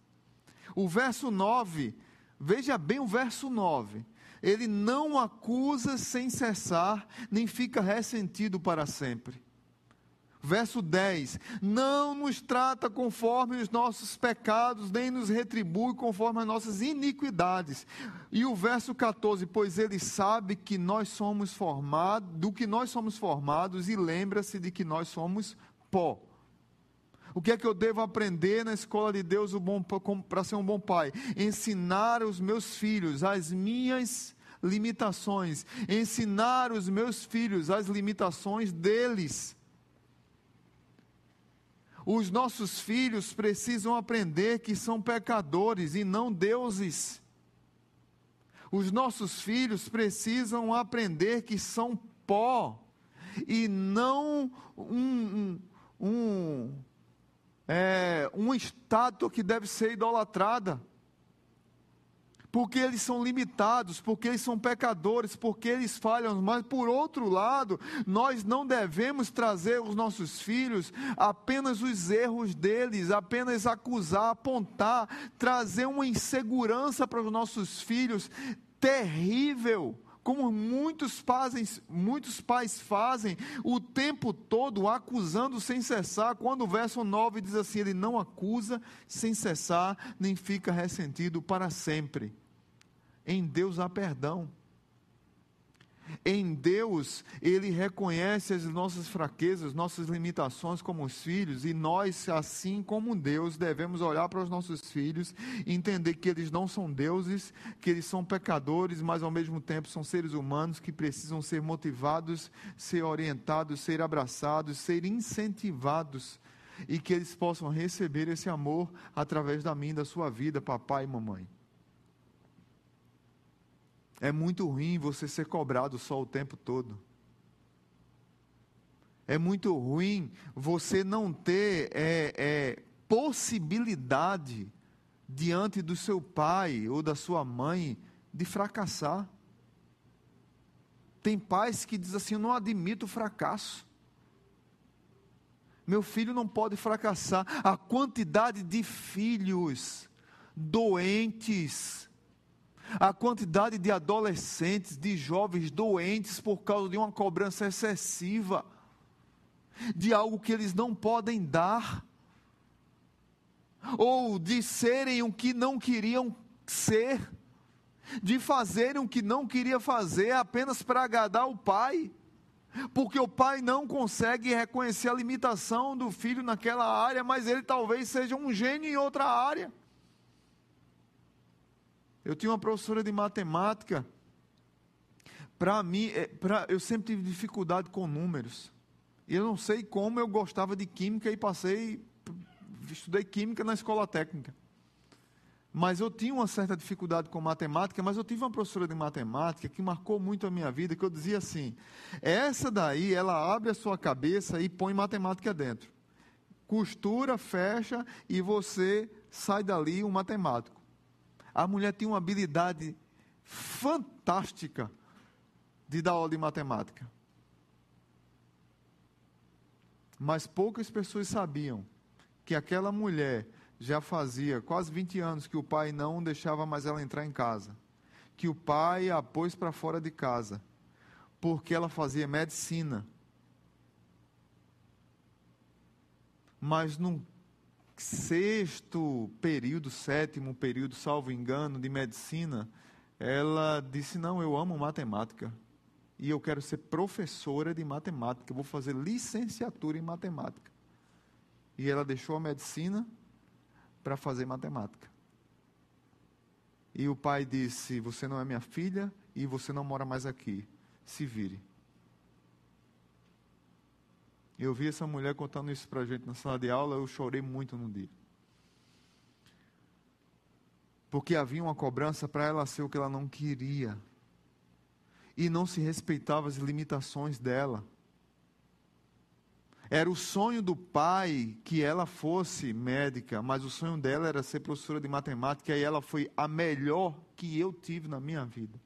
O 0.74 0.88
verso 0.88 1.30
9, 1.30 1.94
veja 2.40 2.78
bem 2.78 2.98
o 2.98 3.06
verso 3.06 3.50
9 3.50 4.06
ele 4.42 4.68
não 4.68 5.20
acusa 5.20 5.98
sem 5.98 6.30
cessar, 6.30 7.08
nem 7.30 7.46
fica 7.48 7.82
ressentido 7.82 8.60
para 8.60 8.86
sempre. 8.86 9.42
Verso 10.44 10.82
10: 10.82 11.40
Não 11.62 12.16
nos 12.16 12.42
trata 12.42 12.90
conforme 12.90 13.62
os 13.62 13.70
nossos 13.70 14.18
pecados, 14.18 14.90
nem 14.90 15.12
nos 15.12 15.30
retribui 15.30 15.94
conforme 15.94 16.40
as 16.40 16.48
nossas 16.48 16.82
iniquidades. 16.82 17.86
E 18.32 18.44
o 18.44 18.56
verso 18.56 18.96
14: 18.96 19.46
Pois 19.46 19.78
ele 19.78 20.00
sabe 20.00 20.56
que 20.56 20.78
nós 20.78 21.10
somos 21.10 21.54
formados, 21.54 22.28
do 22.34 22.52
que 22.52 22.66
nós 22.66 22.90
somos 22.90 23.18
formados, 23.18 23.88
e 23.88 23.96
lembra-se 23.96 24.60
de 24.60 24.72
que 24.72 24.84
nós 24.84 25.08
somos 25.08 25.56
pó. 25.92 26.20
O 27.34 27.42
que 27.42 27.52
é 27.52 27.58
que 27.58 27.66
eu 27.66 27.74
devo 27.74 28.02
aprender 28.02 28.66
na 28.66 28.74
escola 28.74 29.14
de 29.14 29.24
Deus 29.24 29.54
para 30.28 30.44
ser 30.44 30.56
um 30.56 30.66
bom 30.66 30.80
pai? 30.80 31.12
Ensinar 31.36 32.24
os 32.24 32.40
meus 32.40 32.76
filhos 32.76 33.24
as 33.24 33.52
minhas 33.52 34.36
limitações, 34.64 35.66
ensinar 35.90 36.72
os 36.72 36.88
meus 36.88 37.26
filhos 37.26 37.70
as 37.70 37.88
limitações 37.88 38.72
deles. 38.72 39.56
Os 42.06 42.32
nossos 42.32 42.80
filhos 42.80 43.34
precisam 43.34 43.96
aprender 43.96 44.60
que 44.60 44.76
são 44.76 45.02
pecadores 45.02 45.96
e 45.96 46.04
não 46.04 46.32
deuses. 46.32 47.22
Os 48.72 48.92
nossos 48.92 49.42
filhos 49.42 49.88
precisam 49.90 50.74
aprender 50.74 51.44
que 51.44 51.60
são 51.60 51.96
pó 52.26 52.82
e 53.48 53.68
não 53.68 54.52
um, 54.78 55.60
um, 56.00 56.08
um, 56.08 56.74
é, 57.74 58.30
uma 58.34 58.54
estátua 58.54 59.32
que 59.32 59.42
deve 59.42 59.66
ser 59.66 59.94
idolatrada. 59.94 60.82
Porque 62.52 62.80
eles 62.80 63.02
são 63.02 63.24
limitados, 63.24 64.02
porque 64.02 64.28
eles 64.28 64.42
são 64.42 64.60
pecadores, 64.60 65.38
porque 65.38 65.70
eles 65.70 65.98
falham, 65.98 66.42
mas 66.42 66.64
por 66.64 66.90
outro 66.90 67.30
lado, 67.30 67.80
nós 68.06 68.44
não 68.44 68.68
devemos 68.68 69.32
trazer 69.32 69.82
os 69.82 69.96
nossos 69.96 70.42
filhos 70.42 70.92
apenas 71.16 71.82
os 71.82 72.10
erros 72.10 72.54
deles, 72.54 73.10
apenas 73.10 73.66
acusar, 73.66 74.32
apontar, 74.32 75.08
trazer 75.40 75.86
uma 75.86 76.06
insegurança 76.06 77.08
para 77.08 77.22
os 77.22 77.32
nossos 77.32 77.82
filhos 77.82 78.30
terrível 78.82 79.98
como 80.24 80.52
muitos 80.52 81.20
fazem, 81.20 81.68
muitos 81.90 82.40
pais 82.40 82.80
fazem 82.80 83.38
o 83.64 83.80
tempo 83.80 84.32
todo 84.32 84.88
acusando 84.88 85.60
sem 85.60 85.82
cessar, 85.82 86.36
quando 86.36 86.64
o 86.64 86.68
verso 86.68 87.04
9 87.04 87.42
diz 87.42 87.56
assim, 87.56 87.80
ele 87.80 87.94
não 87.94 88.20
acusa 88.20 88.82
sem 89.08 89.34
cessar, 89.34 89.98
nem 90.20 90.36
fica 90.36 90.72
ressentido 90.72 91.42
para 91.42 91.70
sempre. 91.70 92.34
Em 93.26 93.46
Deus 93.46 93.80
há 93.80 93.90
perdão. 93.90 94.50
Em 96.26 96.54
Deus, 96.54 97.24
Ele 97.42 97.70
reconhece 97.70 98.54
as 98.54 98.66
nossas 98.66 99.08
fraquezas, 99.08 99.74
nossas 99.74 100.08
limitações 100.08 100.82
como 100.82 101.04
os 101.04 101.22
filhos, 101.22 101.66
e 101.66 101.74
nós, 101.74 102.28
assim 102.30 102.84
como 102.84 103.16
Deus, 103.16 103.58
devemos 103.58 104.02
olhar 104.02 104.28
para 104.30 104.44
os 104.44 104.50
nossos 104.50 104.92
filhos 104.92 105.34
e 105.66 105.74
entender 105.74 106.16
que 106.16 106.30
eles 106.30 106.52
não 106.52 106.68
são 106.68 106.92
deuses, 106.92 107.54
que 107.80 107.90
eles 107.90 108.06
são 108.06 108.24
pecadores, 108.24 109.02
mas 109.02 109.24
ao 109.24 109.32
mesmo 109.32 109.62
tempo 109.62 109.88
são 109.88 110.04
seres 110.04 110.34
humanos 110.34 110.80
que 110.80 110.92
precisam 110.92 111.42
ser 111.42 111.62
motivados, 111.62 112.52
ser 112.76 113.04
orientados, 113.04 113.80
ser 113.80 114.02
abraçados, 114.02 114.78
ser 114.78 115.06
incentivados, 115.06 116.40
e 116.88 117.00
que 117.00 117.14
eles 117.14 117.36
possam 117.36 117.70
receber 117.70 118.28
esse 118.28 118.50
amor 118.50 118.92
através 119.16 119.64
da 119.64 119.76
minha, 119.76 119.94
da 119.94 120.06
sua 120.06 120.30
vida, 120.30 120.60
papai 120.60 121.04
e 121.04 121.08
mamãe. 121.08 121.48
É 124.22 124.32
muito 124.32 124.68
ruim 124.68 125.00
você 125.00 125.28
ser 125.28 125.48
cobrado 125.48 125.98
só 125.98 126.22
o 126.22 126.26
tempo 126.28 126.56
todo. 126.56 126.98
É 129.28 129.36
muito 129.38 129.76
ruim 129.76 130.32
você 130.56 131.04
não 131.04 131.34
ter 131.34 131.90
é, 131.92 132.34
é, 132.38 132.84
possibilidade 133.08 134.72
diante 135.28 135.82
do 135.82 135.96
seu 135.96 136.22
pai 136.22 136.88
ou 136.88 137.02
da 137.02 137.16
sua 137.16 137.44
mãe 137.44 137.98
de 138.32 138.46
fracassar. 138.46 139.28
Tem 141.24 141.40
pais 141.40 141.84
que 141.84 141.98
dizem 141.98 142.18
assim: 142.18 142.34
eu 142.36 142.40
não 142.40 142.54
admito 142.54 143.08
fracasso. 143.08 143.88
Meu 145.88 146.04
filho 146.04 146.34
não 146.34 146.48
pode 146.48 146.76
fracassar. 146.76 147.46
A 147.66 147.76
quantidade 147.76 148.62
de 148.62 148.84
filhos 148.84 150.08
doentes, 150.56 152.10
a 153.00 153.14
quantidade 153.14 153.78
de 153.78 153.92
adolescentes, 153.92 154.98
de 154.98 155.16
jovens 155.18 155.72
doentes 155.72 156.40
por 156.40 156.58
causa 156.58 156.90
de 156.90 156.98
uma 156.98 157.12
cobrança 157.12 157.68
excessiva, 157.68 158.66
de 159.96 160.14
algo 160.14 160.40
que 160.40 160.52
eles 160.52 160.74
não 160.74 160.94
podem 160.94 161.44
dar, 161.44 162.06
ou 163.98 164.38
de 164.38 164.62
serem 164.62 165.24
o 165.24 165.32
que 165.32 165.54
não 165.54 165.80
queriam 165.80 166.36
ser, 166.66 167.32
de 168.22 168.40
fazerem 168.40 169.02
o 169.02 169.08
que 169.08 169.22
não 169.22 169.48
queria 169.48 169.80
fazer 169.80 170.32
apenas 170.32 170.84
para 170.84 171.04
agradar 171.04 171.48
o 171.48 171.58
pai 171.58 172.12
porque 172.94 173.20
o 173.20 173.28
pai 173.28 173.62
não 173.62 173.86
consegue 173.86 174.54
reconhecer 174.54 175.10
a 175.10 175.14
limitação 175.14 175.96
do 175.96 176.10
filho 176.10 176.42
naquela 176.42 176.86
área, 176.86 177.24
mas 177.24 177.48
ele 177.48 177.62
talvez 177.62 178.10
seja 178.10 178.36
um 178.36 178.54
gênio 178.54 178.90
em 178.90 178.98
outra 178.98 179.26
área. 179.26 179.72
Eu 182.32 182.36
tinha 182.36 182.50
uma 182.50 182.58
professora 182.58 183.04
de 183.04 183.12
matemática. 183.12 184.06
Para 185.60 185.84
mim, 185.84 186.12
é, 186.16 186.28
pra, 186.28 186.66
eu 186.70 186.80
sempre 186.80 187.08
tive 187.08 187.30
dificuldade 187.30 187.90
com 187.90 188.08
números. 188.08 188.72
E 189.28 189.36
eu 189.36 189.44
não 189.44 189.58
sei 189.58 189.84
como 189.84 190.18
eu 190.18 190.26
gostava 190.30 190.74
de 190.74 190.86
química 190.86 191.30
e 191.30 191.36
passei, 191.36 192.02
estudei 192.90 193.26
química 193.26 193.66
na 193.66 193.74
escola 193.74 194.08
técnica. 194.08 194.56
Mas 195.74 196.00
eu 196.00 196.10
tinha 196.10 196.34
uma 196.34 196.48
certa 196.48 196.78
dificuldade 196.78 197.28
com 197.28 197.42
matemática, 197.42 198.02
mas 198.02 198.16
eu 198.16 198.24
tive 198.24 198.42
uma 198.42 198.50
professora 198.50 198.88
de 198.88 198.96
matemática 198.96 199.68
que 199.68 199.82
marcou 199.82 200.18
muito 200.18 200.48
a 200.48 200.52
minha 200.52 200.72
vida, 200.72 200.96
que 200.96 201.04
eu 201.04 201.10
dizia 201.10 201.38
assim: 201.38 201.76
essa 202.22 202.72
daí, 202.72 203.14
ela 203.14 203.54
abre 203.54 203.70
a 203.70 203.74
sua 203.74 203.98
cabeça 203.98 204.62
e 204.62 204.70
põe 204.70 204.94
matemática 204.94 205.54
dentro. 205.54 205.92
Costura, 206.66 207.38
fecha 207.38 208.06
e 208.30 208.40
você 208.40 209.12
sai 209.30 209.66
dali 209.66 210.02
um 210.02 210.10
matemático. 210.10 210.81
A 211.54 211.68
mulher 211.68 211.94
tinha 211.94 212.10
uma 212.10 212.18
habilidade 212.18 212.96
fantástica 213.44 214.90
de 215.88 216.02
dar 216.02 216.12
aula 216.12 216.30
de 216.30 216.38
matemática. 216.38 217.10
Mas 220.18 220.46
poucas 220.46 220.90
pessoas 220.90 221.28
sabiam 221.28 221.86
que 222.46 222.56
aquela 222.56 222.92
mulher 222.92 223.48
já 223.80 224.00
fazia 224.00 224.62
quase 224.62 224.92
20 224.92 225.20
anos 225.20 225.48
que 225.48 225.58
o 225.58 225.64
pai 225.64 225.92
não 225.92 226.24
deixava 226.24 226.66
mais 226.66 226.86
ela 226.86 227.02
entrar 227.02 227.26
em 227.26 227.32
casa. 227.32 227.76
Que 228.38 228.48
o 228.48 228.54
pai 228.54 229.10
a 229.10 229.22
pôs 229.22 229.56
para 229.56 229.72
fora 229.72 230.00
de 230.00 230.12
casa. 230.12 230.62
Porque 231.40 231.74
ela 231.74 231.90
fazia 231.90 232.28
medicina. 232.28 233.06
Mas 236.60 236.98
não 237.00 237.26
sexto 238.02 239.30
período, 239.40 239.90
sétimo 239.90 240.54
período, 240.54 240.96
salvo 240.96 241.32
engano, 241.32 241.80
de 241.80 241.88
medicina, 241.88 242.70
ela 243.20 243.80
disse: 243.80 244.18
Não, 244.18 244.42
eu 244.42 244.58
amo 244.58 244.78
matemática. 244.78 245.54
E 246.18 246.30
eu 246.30 246.40
quero 246.40 246.62
ser 246.62 246.78
professora 246.78 247.74
de 247.74 247.84
matemática. 247.84 248.52
Eu 248.52 248.56
vou 248.56 248.64
fazer 248.64 248.96
licenciatura 248.96 249.98
em 249.98 250.02
matemática. 250.02 250.72
E 251.78 251.90
ela 251.90 252.06
deixou 252.06 252.36
a 252.36 252.40
medicina 252.40 253.08
para 254.04 254.18
fazer 254.18 254.46
matemática. 254.46 255.10
E 256.94 257.08
o 257.08 257.16
pai 257.16 257.46
disse: 257.46 258.00
Você 258.00 258.28
não 258.28 258.40
é 258.40 258.46
minha 258.46 258.60
filha 258.60 259.12
e 259.36 259.46
você 259.46 259.72
não 259.72 259.84
mora 259.84 260.06
mais 260.06 260.26
aqui. 260.26 260.68
Se 261.06 261.26
vire. 261.26 261.60
Eu 264.62 264.76
vi 264.76 264.90
essa 264.90 265.08
mulher 265.08 265.34
contando 265.34 265.72
isso 265.72 265.90
para 265.90 266.02
a 266.02 266.06
gente 266.06 266.24
na 266.24 266.36
sala 266.36 266.60
de 266.60 266.70
aula, 266.70 266.96
eu 266.96 267.08
chorei 267.08 267.42
muito 267.42 267.76
no 267.76 267.90
dia. 267.90 268.08
Porque 271.10 271.36
havia 271.36 271.64
uma 271.64 271.74
cobrança 271.74 272.28
para 272.28 272.46
ela 272.46 272.64
ser 272.68 272.84
o 272.84 272.88
que 272.88 272.96
ela 272.96 273.10
não 273.10 273.28
queria. 273.28 273.98
E 275.36 275.50
não 275.50 275.66
se 275.66 275.82
respeitava 275.82 276.48
as 276.48 276.58
limitações 276.58 277.40
dela. 277.40 277.84
Era 279.90 280.08
o 280.08 280.16
sonho 280.16 280.62
do 280.62 280.76
pai 280.76 281.58
que 281.64 281.82
ela 281.82 282.06
fosse 282.06 282.72
médica, 282.72 283.42
mas 283.42 283.66
o 283.66 283.70
sonho 283.70 283.98
dela 283.98 284.28
era 284.28 284.44
ser 284.44 284.60
professora 284.60 285.02
de 285.02 285.08
matemática 285.08 285.76
e 285.76 285.82
ela 285.82 286.04
foi 286.04 286.32
a 286.38 286.48
melhor 286.48 287.20
que 287.36 287.60
eu 287.60 287.74
tive 287.74 288.08
na 288.08 288.20
minha 288.20 288.46
vida. 288.46 288.80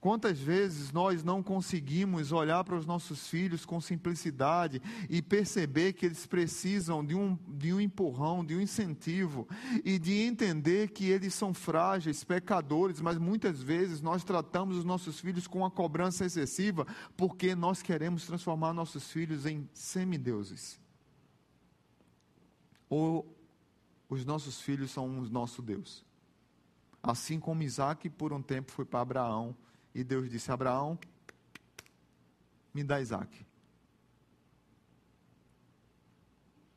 Quantas 0.00 0.38
vezes 0.38 0.92
nós 0.92 1.24
não 1.24 1.42
conseguimos 1.42 2.30
olhar 2.30 2.62
para 2.62 2.76
os 2.76 2.86
nossos 2.86 3.26
filhos 3.26 3.64
com 3.64 3.80
simplicidade 3.80 4.80
e 5.10 5.20
perceber 5.20 5.92
que 5.92 6.06
eles 6.06 6.24
precisam 6.24 7.04
de 7.04 7.16
um, 7.16 7.36
de 7.48 7.72
um 7.72 7.80
empurrão, 7.80 8.44
de 8.44 8.54
um 8.54 8.60
incentivo 8.60 9.48
e 9.84 9.98
de 9.98 10.20
entender 10.20 10.90
que 10.90 11.06
eles 11.06 11.34
são 11.34 11.52
frágeis, 11.52 12.22
pecadores, 12.22 13.00
mas 13.00 13.18
muitas 13.18 13.60
vezes 13.60 14.00
nós 14.00 14.22
tratamos 14.22 14.76
os 14.76 14.84
nossos 14.84 15.18
filhos 15.18 15.48
com 15.48 15.58
uma 15.58 15.70
cobrança 15.70 16.24
excessiva 16.24 16.86
porque 17.16 17.56
nós 17.56 17.82
queremos 17.82 18.24
transformar 18.24 18.72
nossos 18.72 19.10
filhos 19.10 19.46
em 19.46 19.68
semideuses. 19.72 20.78
Ou 22.88 23.36
os 24.08 24.24
nossos 24.24 24.60
filhos 24.60 24.92
são 24.92 25.18
o 25.18 25.28
nosso 25.28 25.60
Deus. 25.60 26.06
Assim 27.02 27.40
como 27.40 27.64
Isaac 27.64 28.08
por 28.10 28.32
um 28.32 28.40
tempo 28.40 28.70
foi 28.70 28.84
para 28.84 29.00
Abraão 29.00 29.56
e 29.98 30.04
Deus 30.04 30.30
disse: 30.30 30.52
Abraão, 30.52 30.96
me 32.72 32.84
dá 32.84 33.00
Isaac. 33.00 33.44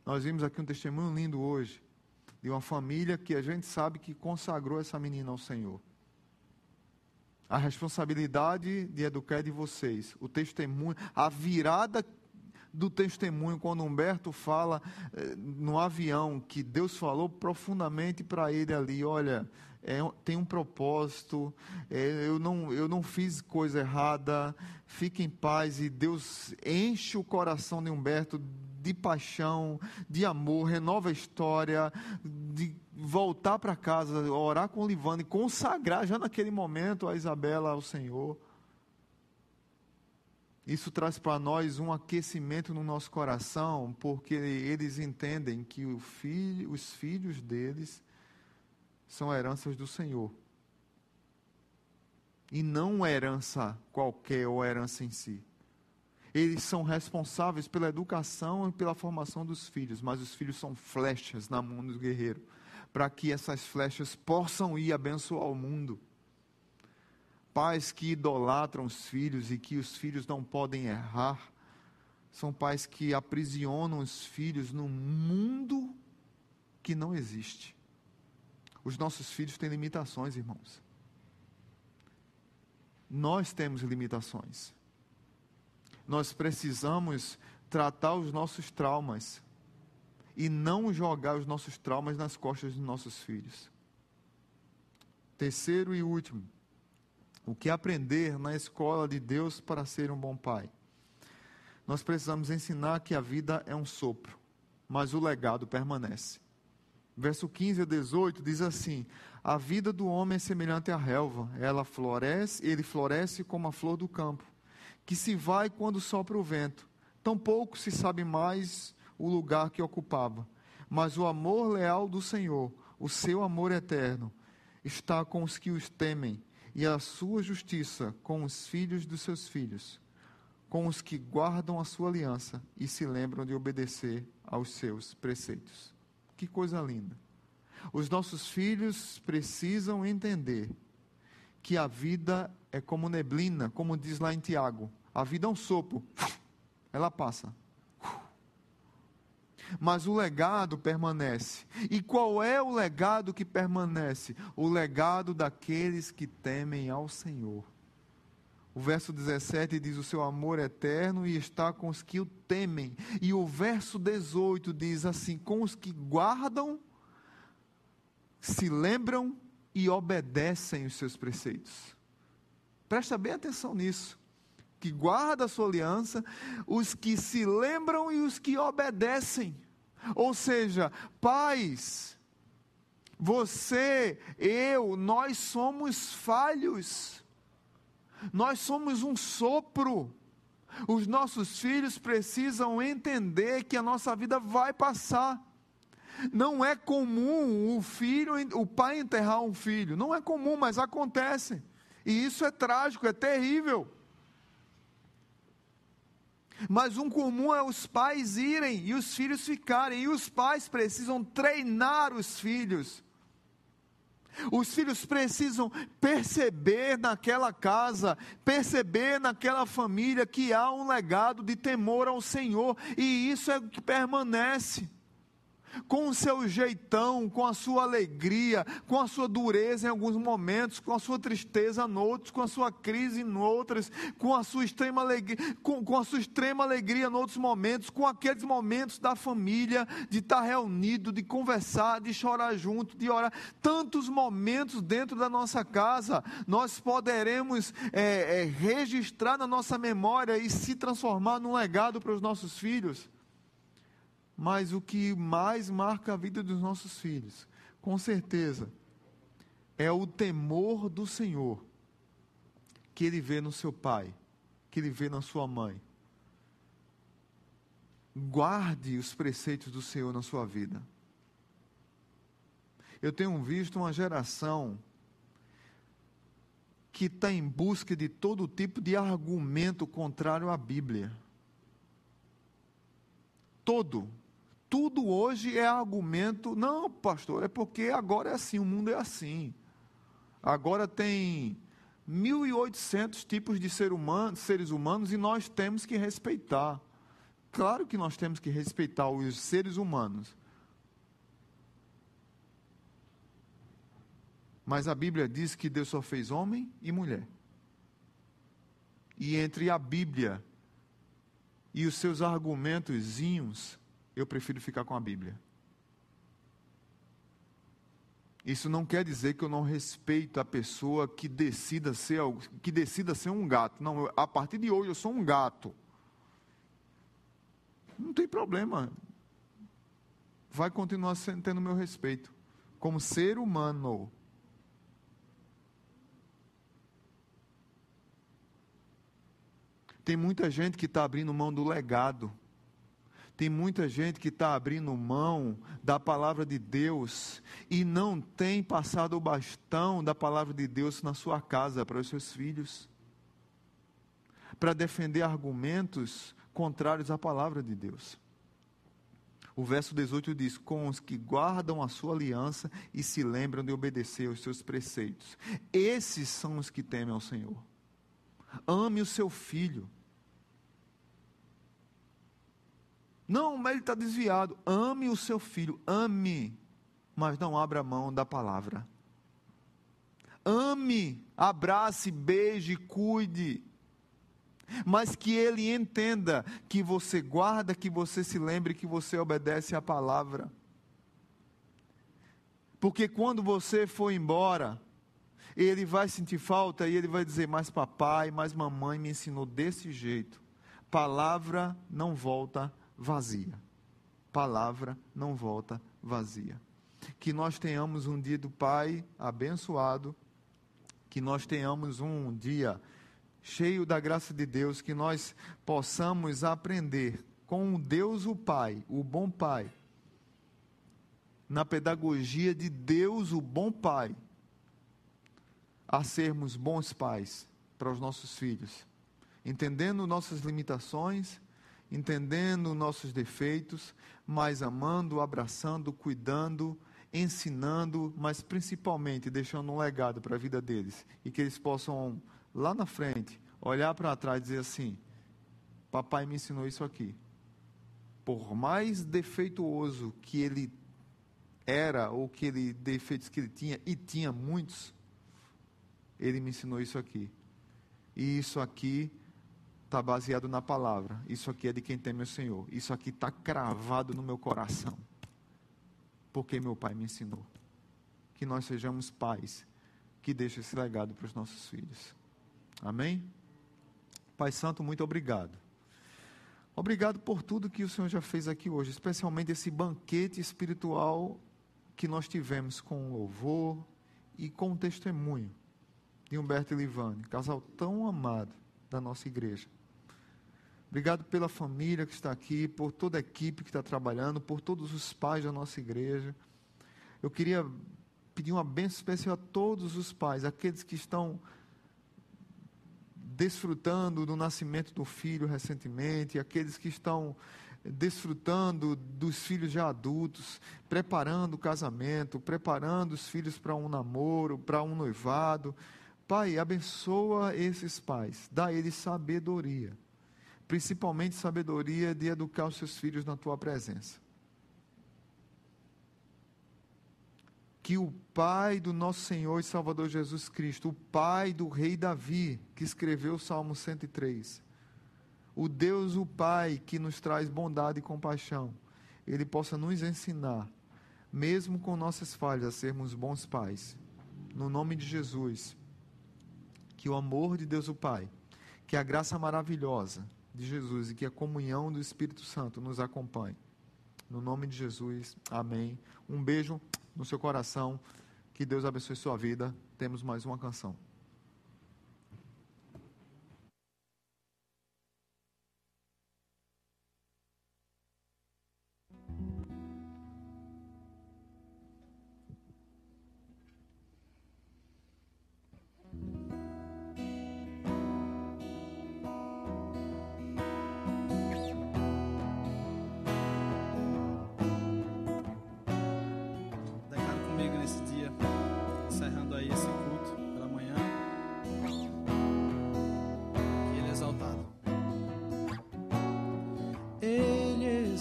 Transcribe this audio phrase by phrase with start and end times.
[0.03, 1.83] Nós vimos aqui um testemunho lindo hoje
[2.41, 5.79] de uma família que a gente sabe que consagrou essa menina ao Senhor.
[7.47, 10.15] A responsabilidade de educar é de vocês.
[10.19, 12.03] O testemunho, a virada
[12.73, 14.81] do testemunho, quando Humberto fala
[15.13, 19.47] eh, no avião que Deus falou profundamente para ele ali: olha,
[19.83, 21.53] é, tem um propósito,
[21.89, 25.79] é, eu, não, eu não fiz coisa errada, fique em paz.
[25.79, 28.39] E Deus enche o coração de Humberto
[28.81, 35.21] de paixão, de amor, renova a história, de voltar para casa, orar com o Livano
[35.21, 38.37] e consagrar já naquele momento a Isabela ao Senhor.
[40.65, 46.93] Isso traz para nós um aquecimento no nosso coração, porque eles entendem que filho, os
[46.93, 48.01] filhos deles
[49.11, 50.31] são heranças do Senhor.
[52.49, 55.43] E não herança qualquer ou herança em si.
[56.33, 61.49] Eles são responsáveis pela educação e pela formação dos filhos, mas os filhos são flechas
[61.49, 62.41] na mão do guerreiro,
[62.93, 65.99] para que essas flechas possam ir abençoar o mundo.
[67.53, 71.51] Pais que idolatram os filhos e que os filhos não podem errar,
[72.31, 75.93] são pais que aprisionam os filhos num mundo
[76.81, 77.75] que não existe.
[78.83, 80.81] Os nossos filhos têm limitações, irmãos.
[83.09, 84.73] Nós temos limitações.
[86.07, 87.37] Nós precisamos
[87.69, 89.41] tratar os nossos traumas
[90.35, 93.69] e não jogar os nossos traumas nas costas dos nossos filhos.
[95.37, 96.43] Terceiro e último,
[97.45, 100.69] o que aprender na escola de Deus para ser um bom pai?
[101.87, 104.37] Nós precisamos ensinar que a vida é um sopro,
[104.87, 106.39] mas o legado permanece.
[107.15, 109.05] Verso 15 a 18 diz assim:
[109.43, 113.97] A vida do homem é semelhante à relva, ela floresce, ele floresce como a flor
[113.97, 114.51] do campo
[115.05, 116.87] que se vai quando sopra o vento.
[117.23, 120.47] Tampouco se sabe mais o lugar que ocupava.
[120.89, 124.31] Mas o amor leal do Senhor, o seu amor eterno,
[124.83, 129.47] está com os que os temem, e a sua justiça com os filhos dos seus
[129.47, 129.99] filhos,
[130.69, 135.93] com os que guardam a sua aliança e se lembram de obedecer aos seus preceitos.
[136.41, 137.15] Que coisa linda!
[137.93, 140.71] Os nossos filhos precisam entender
[141.61, 144.91] que a vida é como neblina, como diz lá em Tiago.
[145.13, 146.03] A vida é um sopro,
[146.91, 147.53] ela passa.
[149.79, 151.63] Mas o legado permanece.
[151.91, 154.35] E qual é o legado que permanece?
[154.55, 157.63] O legado daqueles que temem ao Senhor.
[158.73, 162.25] O verso 17 diz: O seu amor é eterno e está com os que o
[162.25, 162.95] temem.
[163.21, 166.79] E o verso 18 diz assim: Com os que guardam,
[168.39, 169.37] se lembram
[169.75, 171.95] e obedecem os seus preceitos.
[172.87, 174.19] Presta bem atenção nisso.
[174.79, 176.23] Que guarda a sua aliança,
[176.65, 179.55] os que se lembram e os que obedecem.
[180.15, 182.17] Ou seja, pais,
[183.19, 187.20] você, eu, nós somos falhos.
[188.31, 190.13] Nós somos um sopro.
[190.87, 195.41] Os nossos filhos precisam entender que a nossa vida vai passar.
[196.31, 199.97] Não é comum o filho, o pai enterrar um filho.
[199.97, 201.61] Não é comum, mas acontece.
[202.05, 203.87] E isso é trágico, é terrível.
[206.69, 210.03] Mas um comum é os pais irem e os filhos ficarem.
[210.03, 213.03] E os pais precisam treinar os filhos.
[214.51, 222.07] Os filhos precisam perceber naquela casa, perceber naquela família que há um legado de temor
[222.07, 224.89] ao Senhor, e isso é o que permanece
[225.87, 230.79] com o seu jeitão, com a sua alegria, com a sua dureza em alguns momentos,
[230.79, 234.65] com a sua tristeza em outros, com a sua crise em outros, com a sua
[234.65, 239.15] extrema alegria, com, com a sua extrema alegria em outros momentos, com aqueles momentos da
[239.15, 243.31] família, de estar reunido, de conversar, de chorar junto, de orar.
[243.61, 250.49] Tantos momentos dentro da nossa casa, nós poderemos é, é, registrar na nossa memória e
[250.49, 253.09] se transformar num legado para os nossos filhos.
[254.41, 257.47] Mas o que mais marca a vida dos nossos filhos,
[257.79, 258.73] com certeza,
[259.77, 261.63] é o temor do Senhor
[262.95, 264.11] que ele vê no seu pai,
[264.71, 265.79] que ele vê na sua mãe.
[268.15, 270.81] Guarde os preceitos do Senhor na sua vida.
[272.99, 274.79] Eu tenho visto uma geração
[276.91, 281.15] que está em busca de todo tipo de argumento contrário à Bíblia.
[283.63, 284.09] Todo
[284.71, 286.55] tudo hoje é argumento.
[286.55, 289.53] Não, pastor, é porque agora é assim, o mundo é assim.
[290.41, 291.57] Agora tem
[292.09, 296.79] 1.800 tipos de ser humano, seres humanos e nós temos que respeitar.
[297.51, 300.33] Claro que nós temos que respeitar os seres humanos.
[304.65, 307.27] Mas a Bíblia diz que Deus só fez homem e mulher.
[309.17, 310.41] E entre a Bíblia
[311.73, 313.80] e os seus argumentozinhos,
[314.21, 315.39] eu prefiro ficar com a Bíblia.
[318.43, 322.21] Isso não quer dizer que eu não respeito a pessoa que decida ser,
[322.61, 323.83] que decida ser um gato.
[323.83, 325.75] Não, a partir de hoje eu sou um gato.
[327.97, 328.91] Não tem problema.
[330.49, 332.33] Vai continuar tendo meu respeito.
[332.79, 334.11] Como ser humano.
[340.03, 342.33] Tem muita gente que está abrindo mão do legado.
[343.41, 349.17] Tem muita gente que está abrindo mão da palavra de Deus e não tem passado
[349.17, 352.87] o bastão da palavra de Deus na sua casa para os seus filhos,
[354.59, 358.15] para defender argumentos contrários à palavra de Deus.
[359.55, 363.73] O verso 18 diz: Com os que guardam a sua aliança e se lembram de
[363.73, 365.35] obedecer aos seus preceitos.
[365.73, 367.57] Esses são os que temem ao Senhor.
[368.67, 369.89] Ame o seu filho
[373.31, 374.57] Não, mas ele está desviado.
[374.65, 376.59] Ame o seu filho, ame,
[377.15, 378.85] mas não abra mão da palavra.
[380.43, 383.63] Ame, abrace, beije, cuide.
[384.85, 389.81] Mas que ele entenda que você guarda, que você se lembre que você obedece à
[389.81, 390.51] palavra.
[392.81, 394.77] Porque quando você for embora,
[395.55, 399.89] ele vai sentir falta e ele vai dizer: Mas papai, mas mamãe me ensinou desse
[399.93, 400.41] jeito.
[400.89, 403.59] Palavra não volta vazia.
[404.31, 406.61] Palavra não volta vazia.
[407.19, 410.15] Que nós tenhamos um dia do Pai abençoado,
[411.09, 412.79] que nós tenhamos um dia
[413.41, 415.35] cheio da graça de Deus, que nós
[415.65, 419.69] possamos aprender com Deus o Pai, o bom Pai,
[421.49, 424.15] na pedagogia de Deus o bom Pai,
[425.87, 428.85] a sermos bons pais para os nossos filhos,
[429.43, 431.41] entendendo nossas limitações
[431.91, 433.93] entendendo nossos defeitos,
[434.25, 436.79] mas amando, abraçando, cuidando,
[437.13, 442.21] ensinando, mas principalmente deixando um legado para a vida deles e que eles possam
[442.55, 444.97] lá na frente olhar para trás e dizer assim:
[445.91, 447.13] Papai me ensinou isso aqui.
[448.23, 450.71] Por mais defeituoso que ele
[451.65, 454.93] era ou que ele defeitos que ele tinha e tinha muitos,
[456.19, 457.29] ele me ensinou isso aqui.
[458.15, 459.11] E isso aqui
[459.91, 461.21] está baseado na palavra.
[461.27, 462.65] Isso aqui é de quem teme o Senhor.
[462.71, 464.97] Isso aqui está cravado no meu coração.
[466.31, 467.45] Porque meu pai me ensinou.
[468.35, 469.67] Que nós sejamos pais
[470.21, 472.15] que deixem esse legado para os nossos filhos.
[472.81, 473.21] Amém?
[474.37, 475.51] Pai Santo, muito obrigado.
[476.73, 481.37] Obrigado por tudo que o Senhor já fez aqui hoje, especialmente esse banquete espiritual
[481.97, 483.85] que nós tivemos com louvor
[484.37, 485.51] e com o testemunho
[486.29, 488.55] de Humberto e Livane, casal tão amado
[488.89, 489.67] da nossa igreja.
[490.91, 494.93] Obrigado pela família que está aqui, por toda a equipe que está trabalhando, por todos
[494.93, 496.35] os pais da nossa igreja.
[497.23, 497.65] Eu queria
[498.35, 501.39] pedir uma bênção especial a todos os pais, aqueles que estão
[503.15, 507.37] desfrutando do nascimento do filho recentemente, aqueles que estão
[507.85, 514.83] desfrutando dos filhos já adultos, preparando o casamento, preparando os filhos para um namoro, para
[514.83, 515.73] um noivado.
[516.27, 519.97] Pai, abençoa esses pais, dá eles sabedoria
[520.71, 524.21] principalmente sabedoria de educar os seus filhos na tua presença.
[527.83, 532.57] Que o Pai do nosso Senhor e Salvador Jesus Cristo, o Pai do Rei Davi,
[532.73, 534.63] que escreveu o Salmo 103,
[535.53, 538.73] o Deus, o Pai, que nos traz bondade e compaixão,
[539.27, 540.69] ele possa nos ensinar,
[541.33, 543.97] mesmo com nossas falhas, a sermos bons pais.
[544.55, 545.75] No nome de Jesus,
[546.95, 548.29] que o amor de Deus, o Pai,
[548.87, 553.55] que a graça maravilhosa, de Jesus e que a comunhão do Espírito Santo nos acompanhe.
[554.29, 555.97] No nome de Jesus, amém.
[556.29, 556.79] Um beijo
[557.15, 557.99] no seu coração.
[558.53, 559.75] Que Deus abençoe sua vida.
[559.97, 560.95] Temos mais uma canção.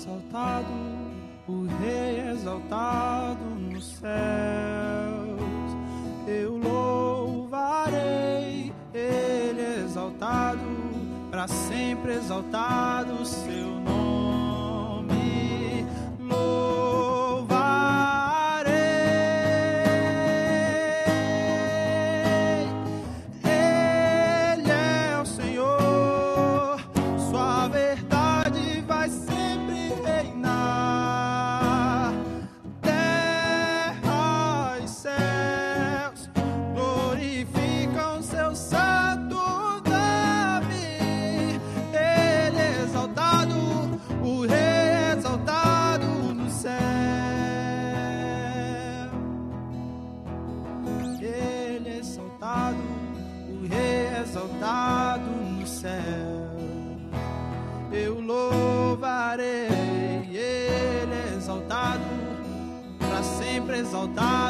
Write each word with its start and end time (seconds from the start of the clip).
exaltado, 0.01 0.73
o 1.47 1.67
Rei 1.83 2.31
exaltado 2.31 3.45
nos 3.45 3.85
céus. 3.97 4.11
Eu 6.27 6.57
louvarei, 6.57 7.93
Ele 8.95 9.85
exaltado, 9.85 10.61
para 11.31 11.47
sempre 11.49 12.15
exaltado 12.15 13.13
o 13.15 13.27
seu 13.27 13.80
exaltado. 63.91 64.50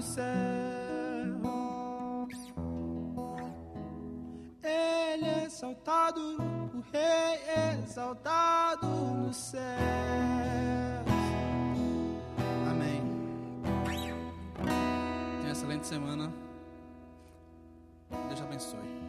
do 0.00 0.02
céu. 0.02 0.24
Ele 4.62 5.26
é 5.26 5.44
exaltado, 5.44 6.20
o 6.74 6.80
Rei 6.90 7.02
é 7.02 7.78
exaltado 7.84 8.86
no 8.86 9.32
céu. 9.32 9.60
Amém. 12.70 13.02
Tenha 14.64 15.42
uma 15.44 15.52
excelente 15.52 15.86
semana. 15.86 16.32
Deus 18.28 18.40
abençoe. 18.40 18.99